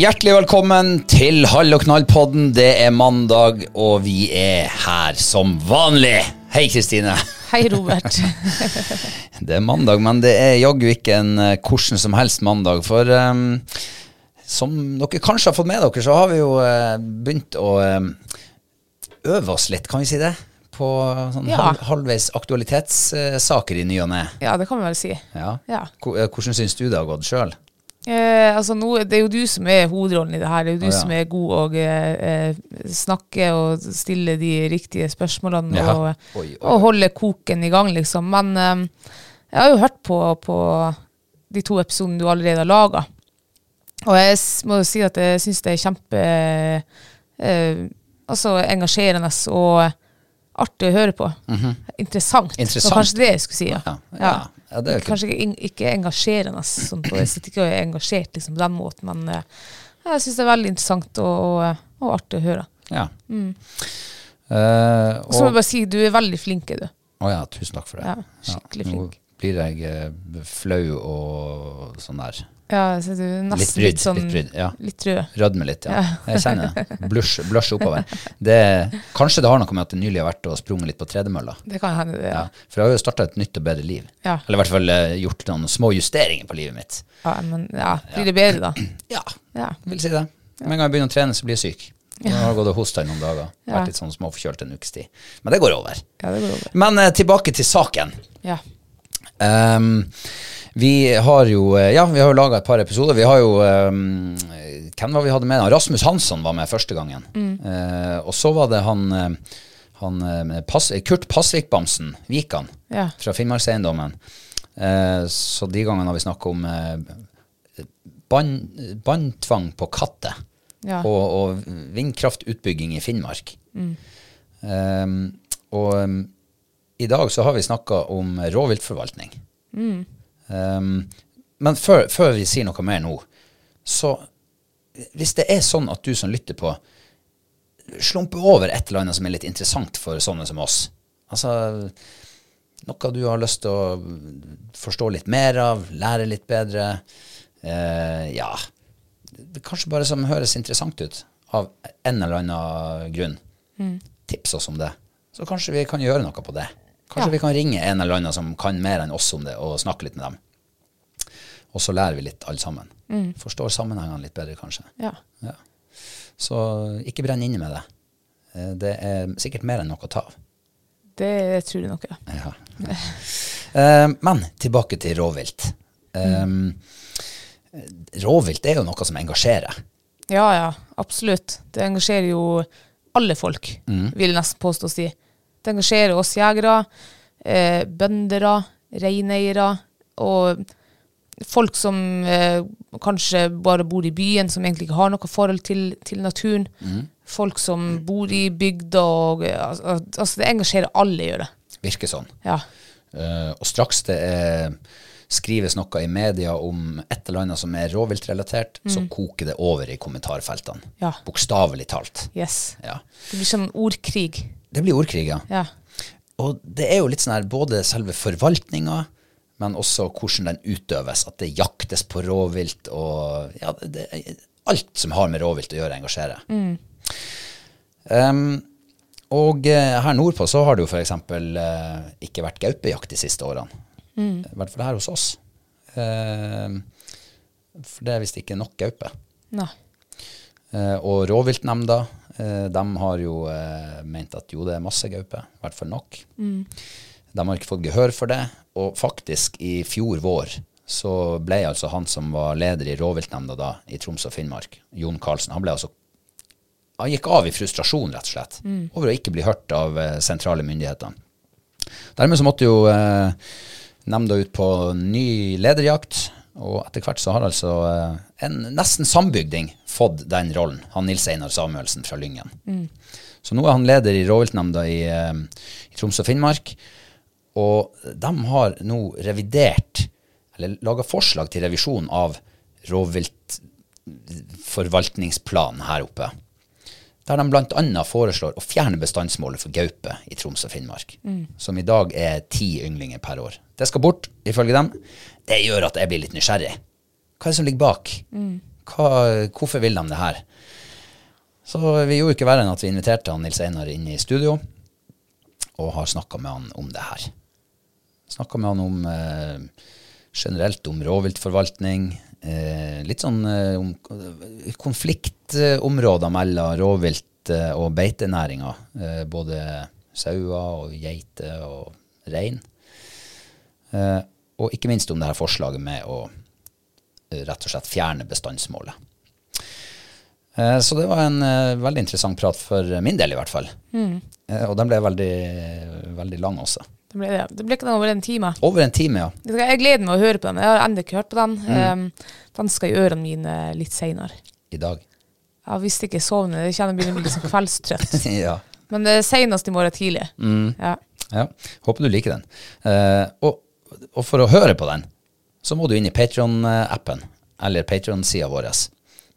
[0.00, 2.54] Hjertelig velkommen til Hall og knall-podden.
[2.56, 6.22] Det er mandag, og vi er her som vanlig.
[6.54, 7.12] Hei, Kristine.
[7.50, 8.16] Hei, Robert.
[9.44, 12.80] Det er mandag, men det er jaggu ikke en eh, hvordan som helst mandag.
[12.86, 13.44] For um,
[14.40, 14.72] som
[15.02, 18.10] dere kanskje har fått med dere, så har vi jo uh, begynt å um,
[19.28, 20.32] øve oss litt, kan vi si det?
[20.80, 20.94] På
[21.34, 21.60] sånn Ja.
[21.74, 24.26] halv, halvveis aktualitetssaker i ny og ne.
[24.40, 25.12] Ja, det kan vi vel si.
[25.36, 25.58] Ja.
[25.68, 25.84] Ja.
[26.00, 27.52] Hvordan syns du det har gått sjøl?
[28.08, 30.64] Eh, altså nå, det er jo du som er hovedrollen i det her.
[30.64, 31.00] Det er jo du ah, ja.
[31.02, 35.92] som er god å eh, snakker snakke og stille de riktige spørsmålene Ja.
[35.92, 38.30] og, Oi, oi, og holde koken i gang, liksom.
[38.32, 38.86] Men eh,
[39.52, 40.58] jeg har jo hørt på, på
[41.50, 43.04] de to episodene du allerede har laga.
[44.06, 47.82] Og jeg må jo si at jeg syns det er kjempe eh,
[48.30, 49.82] altså engasjerende og
[50.60, 51.28] artig å høre på.
[51.98, 52.54] Interessant.
[52.56, 52.64] Mhm.
[52.64, 52.72] Interessant.
[52.72, 53.82] Det var kanskje det jeg skulle si, ja.
[53.84, 54.32] Ja, ja.
[54.70, 57.82] Ja, det er ikke- Kanskje ikke, ikke engasjerende, sånn på, jeg sitter ikke og er
[57.84, 59.42] engasjert liksom, på den måten, men eh,
[60.06, 62.66] jeg syns det er veldig interessant og, og, og artig å høre.
[62.90, 63.08] Ja.
[63.28, 63.54] Mm.
[64.50, 66.88] Uh, Og så må jeg bare si, du er veldig flink, er du.
[67.22, 68.06] å ja, tusen takk for det.
[68.08, 69.18] Ja, skikkelig flink.
[69.40, 72.42] Blir jeg eh, flau og sånn der.
[72.70, 73.86] Ja, så du nesten Litt brydd.
[73.88, 74.68] litt sånn litt brydd, ja.
[74.78, 76.02] litt Rødmer Rødme litt, ja.
[76.30, 76.98] Jeg kjenner det.
[77.10, 78.04] Blush, blush oppover.
[78.38, 78.58] Det,
[79.16, 81.56] kanskje det har noe med at det nylig har vært og sprunget litt på tredemølla.
[81.66, 82.30] Det kan hende, det.
[82.30, 82.44] Ja.
[82.46, 82.64] Ja.
[82.70, 84.06] For jeg har jo starta et nytt og bedre liv.
[84.22, 84.36] Ja.
[84.46, 87.00] Eller i hvert fall eh, gjort noen små justeringer på livet mitt.
[87.24, 88.88] Ja, men ja, blir det bedre, da?
[89.16, 89.24] Ja,
[89.58, 89.72] Ja.
[89.90, 90.22] vil si det.
[90.62, 91.88] Med en gang jeg begynner å trene, så blir jeg syk.
[92.22, 93.48] Jeg har gått og hosta i noen dager.
[93.66, 93.80] Ja.
[93.80, 95.10] Vært litt sånn småforkjølt en ukes tid.
[95.42, 95.98] Men det går over.
[96.22, 96.74] Ja, det går over.
[96.86, 98.12] Men eh, tilbake til saken.
[98.46, 98.60] Ja.
[99.40, 100.04] Ehm,
[100.74, 103.16] vi har jo eh, Ja, vi har jo laga et par episoder.
[103.16, 104.36] Vi har jo um,
[105.00, 105.64] Hvem var vi hadde med?
[105.72, 107.24] Rasmus Hansson var med første gangen.
[107.34, 109.56] Eh, og så var det han, eh,
[110.02, 110.20] han
[110.68, 113.08] Pass, Kurt Pasvik-bamsen, Vikan, Ja.
[113.18, 114.14] fra Finnmarkseiendommen.
[114.80, 116.96] Uh, så de gangene har vi snakka om uh,
[118.30, 120.36] båndtvang på katter.
[120.86, 121.02] Ja.
[121.04, 121.64] Og, og
[121.96, 123.56] vindkraftutbygging i Finnmark.
[125.70, 126.14] Og um,
[127.00, 129.32] i dag så har vi snakka om rovviltforvaltning.
[130.52, 130.96] Ehm,
[131.58, 133.14] men før, før vi sier noe mer nå,
[133.84, 134.14] så
[135.16, 136.72] hvis det er sånn at du som lytter på,
[137.98, 140.90] slumper over et eller annet som er litt interessant for sånne som oss,
[141.32, 141.54] altså
[142.88, 143.96] noe du har lyst til å
[144.76, 146.86] forstå litt mer av, lære litt bedre,
[147.64, 148.50] uh, ja,
[149.64, 151.24] kanskje bare som høres interessant ut
[151.56, 151.72] av
[152.04, 153.40] en eller annen grunn.
[154.30, 154.92] Tips oss om det.
[155.32, 156.68] Så kanskje vi kan gjøre noe på det.
[157.10, 157.30] Kanskje Ja.
[157.34, 160.02] vi kan ringe en eller annen som kan mer enn oss om det, og snakke
[160.06, 160.38] litt med dem.
[161.74, 162.88] Og så lærer vi litt alle sammen.
[163.38, 164.84] Forstår sammenhengene litt bedre, kanskje.
[165.00, 165.12] ja.
[165.42, 165.52] Ja.
[166.40, 166.56] Så
[167.04, 167.82] ikke brenn inne med det.
[168.54, 170.34] Eh, Det er sikkert mer enn nok å ta av.
[171.16, 172.16] Det tror jeg nok, ja.
[172.32, 172.94] Ja.
[173.74, 175.72] Eh, men tilbake til rovvilt.
[176.14, 176.46] Eh,
[178.24, 179.76] Rovvilt er jo noe som engasjerer.
[180.30, 181.58] Ja, ja, absolutt.
[181.72, 182.64] Det engasjerer jo
[183.14, 185.06] alle folk, vil jeg nesten påstå å si.
[185.60, 186.82] Det engasjerer oss jegere,
[187.44, 188.58] eh, bøndere,
[189.00, 189.70] reineiere
[190.20, 190.64] og
[191.46, 191.96] folk som
[192.28, 192.60] eh,
[193.00, 196.66] kanskje bare bor i byen, som egentlig ikke har noe forhold til, til naturen.
[197.30, 201.50] Folk som bor i bygda og eh, Altså, det engasjerer alle, gjør det.
[201.86, 202.28] Virker sånn.
[202.44, 202.58] Ja.
[203.10, 204.74] Uh, og straks det er,
[205.30, 209.88] skrives noe i media om et eller annet som er rovviltrelatert, så koker det over
[209.90, 210.92] i kommentarfeltene.
[211.02, 211.14] Ja.
[211.26, 212.26] Bokstavelig talt.
[212.36, 212.76] Yes.
[212.84, 212.98] Ja.
[213.30, 214.42] Det blir sånn ordkrig.
[214.70, 215.64] Det blir ordkrig, ja.
[216.40, 219.02] Og det er jo litt sånn her både selve forvaltninga,
[219.60, 221.26] men også hvordan den utøves.
[221.28, 224.06] At det jaktes på rovvilt og ja, det,
[224.70, 226.46] alt som har med rovvilt å gjøre, engasjerer.
[228.10, 228.60] Um,
[229.36, 231.12] og eh, her nordpå så har det jo f.eks.
[231.28, 233.84] Uh, ikke vært gaupejakt de siste årene.
[234.20, 235.26] I hvert fall her hos oss.
[235.94, 236.80] Uh,
[237.84, 239.12] for det er visst ikke nok gaupe.
[240.70, 242.19] Eh, og rovviltnemnda eh,
[242.72, 246.20] de har jo eh, ment at jo, det er masse gaupe, i hvert fall nok.
[247.30, 248.42] De har ikke fått gehør for det,
[248.80, 250.58] og faktisk i fjor vår
[250.90, 255.20] så ble altså han som var leder i rovviltnemnda da, i Troms og Finnmark, Jon
[255.22, 255.92] Karlsen, han ble altså
[257.00, 258.58] han gikk av i frustrasjon, rett og slett,
[258.92, 261.14] over å ikke bli hørt av eh, sentrale myndigheter.
[262.18, 263.32] Dermed så måtte jo eh,
[264.10, 264.66] nemnda ut på
[264.98, 266.26] ny lederjakt,
[266.60, 268.14] og etter hvert så har altså eh,
[268.46, 272.48] en nesten sambygding fått den rollen, han Nils Einar Samuelsen fra Lyngen.
[273.40, 275.36] Så nå er han leder i rovviltnemnda i, eh,
[275.90, 276.66] i Troms og Finnmark,
[277.60, 279.94] og de har nå revidert,
[280.56, 282.30] eller laga forslag til revisjon av
[282.90, 286.26] rovviltforvaltningsplanen her oppe
[287.30, 288.04] der de bl.a.
[288.06, 291.14] foreslår å fjerne bestandsmålet for gaupe i Troms og Finnmark,
[291.56, 293.60] som i dag er ti ynglinger per år.
[293.78, 294.90] Det skal bort, ifølge dem.
[295.46, 296.72] Det gjør at jeg blir litt nysgjerrig.
[297.38, 298.10] Hva er det som ligger bak?
[298.90, 299.10] Hva,
[299.54, 300.42] hvorfor vil de det her?
[301.70, 304.56] Så vi gjorde ikke verre enn at vi inviterte han Nils Einar inn i studio,
[305.78, 307.28] og har snakka med han om det her.
[308.30, 309.86] Snakka med han om eh,
[310.34, 312.10] generelt om rovviltforvaltning,
[313.04, 318.74] litt sånn eh, eh, konfliktområder mellom rovvilt eh, og beitenæringa.
[319.00, 319.60] Eh, både
[320.16, 321.92] sauer og geiter og
[322.32, 322.60] rein.
[323.92, 324.20] Eh,
[324.60, 329.06] og ikke minst om det her forslaget med å eh, rett og slett fjerne bestandsmålet.
[330.56, 333.68] Eh, så det var en eh, veldig interessant prat for min del, i hvert fall.
[334.50, 335.34] Eh, og den ble veldig,
[336.18, 336.84] veldig lang også.
[337.10, 337.44] Det ble, det.
[337.58, 338.52] det ble ikke den over en time.
[338.62, 339.54] Over en time, ja.
[339.66, 340.60] Jeg gleder meg å høre på den.
[340.62, 341.56] Jeg har ennå ikke hørt på den.
[341.66, 342.04] Um,
[342.60, 344.36] den skal i ørene mine litt seinere.
[344.70, 345.00] I dag.
[345.66, 346.68] Ja, hvis det ikke sovner.
[346.68, 348.14] Jeg kjenner jeg begynner å bli litt sånn kveldstrøtt.
[348.46, 348.56] ja.
[348.90, 350.28] Men det er seinest i morgen tidlig.
[350.38, 350.94] Ja.
[351.34, 351.46] ja.
[351.86, 352.46] Håper du liker den.
[352.86, 353.60] Eh, og,
[354.10, 355.04] og for å høre på den,
[355.62, 357.22] så må du inn i Patron-appen,
[357.66, 358.70] eller Patron-sida vår.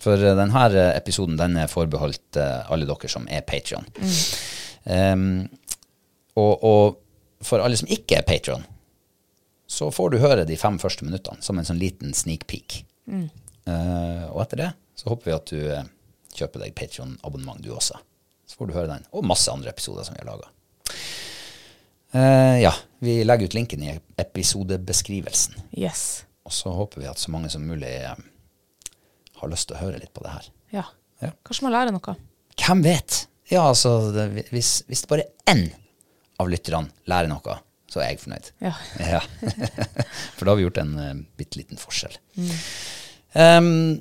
[0.00, 3.86] For eh, denne episoden den er forbeholdt eh, alle dere som er Patron.
[4.86, 5.24] Um,
[6.38, 7.00] og, og
[7.44, 8.66] for alle som ikke er Patron,
[9.70, 12.80] så får du høre de fem første minuttene som en sånn liten sneak peek.
[13.06, 15.90] Eh, og etter det så håper vi at du eh,
[16.36, 18.00] kjøper deg Patron-abonnement du også.
[18.50, 20.50] Så får du høre den, og masse andre episoder som vi har laga.
[22.58, 25.54] ja, vi legger ut linken i episodebeskrivelsen.
[25.78, 26.24] Yes.
[26.42, 28.16] Og så håper vi at så mange som mulig eh,
[29.38, 30.48] har lyst til å høre litt på det her.
[30.74, 30.84] Ja.
[31.20, 31.30] Ja.
[31.46, 32.16] Kanskje man lærer noe.
[32.58, 33.26] Hvem vet?
[33.52, 35.68] Ja, altså, det, hvis, hvis det bare er én
[36.40, 37.58] av lytterne lærer noe,
[37.90, 38.50] så er jeg fornøyd.
[38.64, 38.74] Ja.
[39.16, 39.20] Ja.
[40.36, 42.16] For da har vi gjort en uh, bitte liten forskjell.
[43.34, 44.00] Um,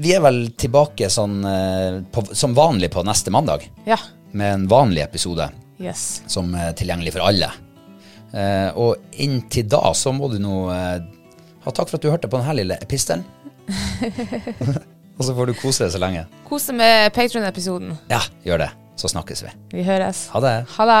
[0.00, 3.98] vi er vel tilbake sånn, uh, på, som vanlig på neste mandag, Ja.
[4.32, 5.48] med en vanlig episode
[5.80, 6.22] Yes.
[6.30, 7.48] som er tilgjengelig for alle.
[8.30, 11.00] Uh, og inntil da så må du nå uh,
[11.64, 13.24] ha takk for at du hørte på denne lille epistelen.
[15.18, 16.26] og så får du kose deg så lenge.
[16.48, 17.96] Kose med Patron-episoden.
[18.12, 18.70] Ja, gjør det.
[19.00, 19.50] Så snakkes vi.
[19.72, 20.26] Vi høres.
[20.34, 20.54] Ha det.
[20.76, 21.00] Ha det.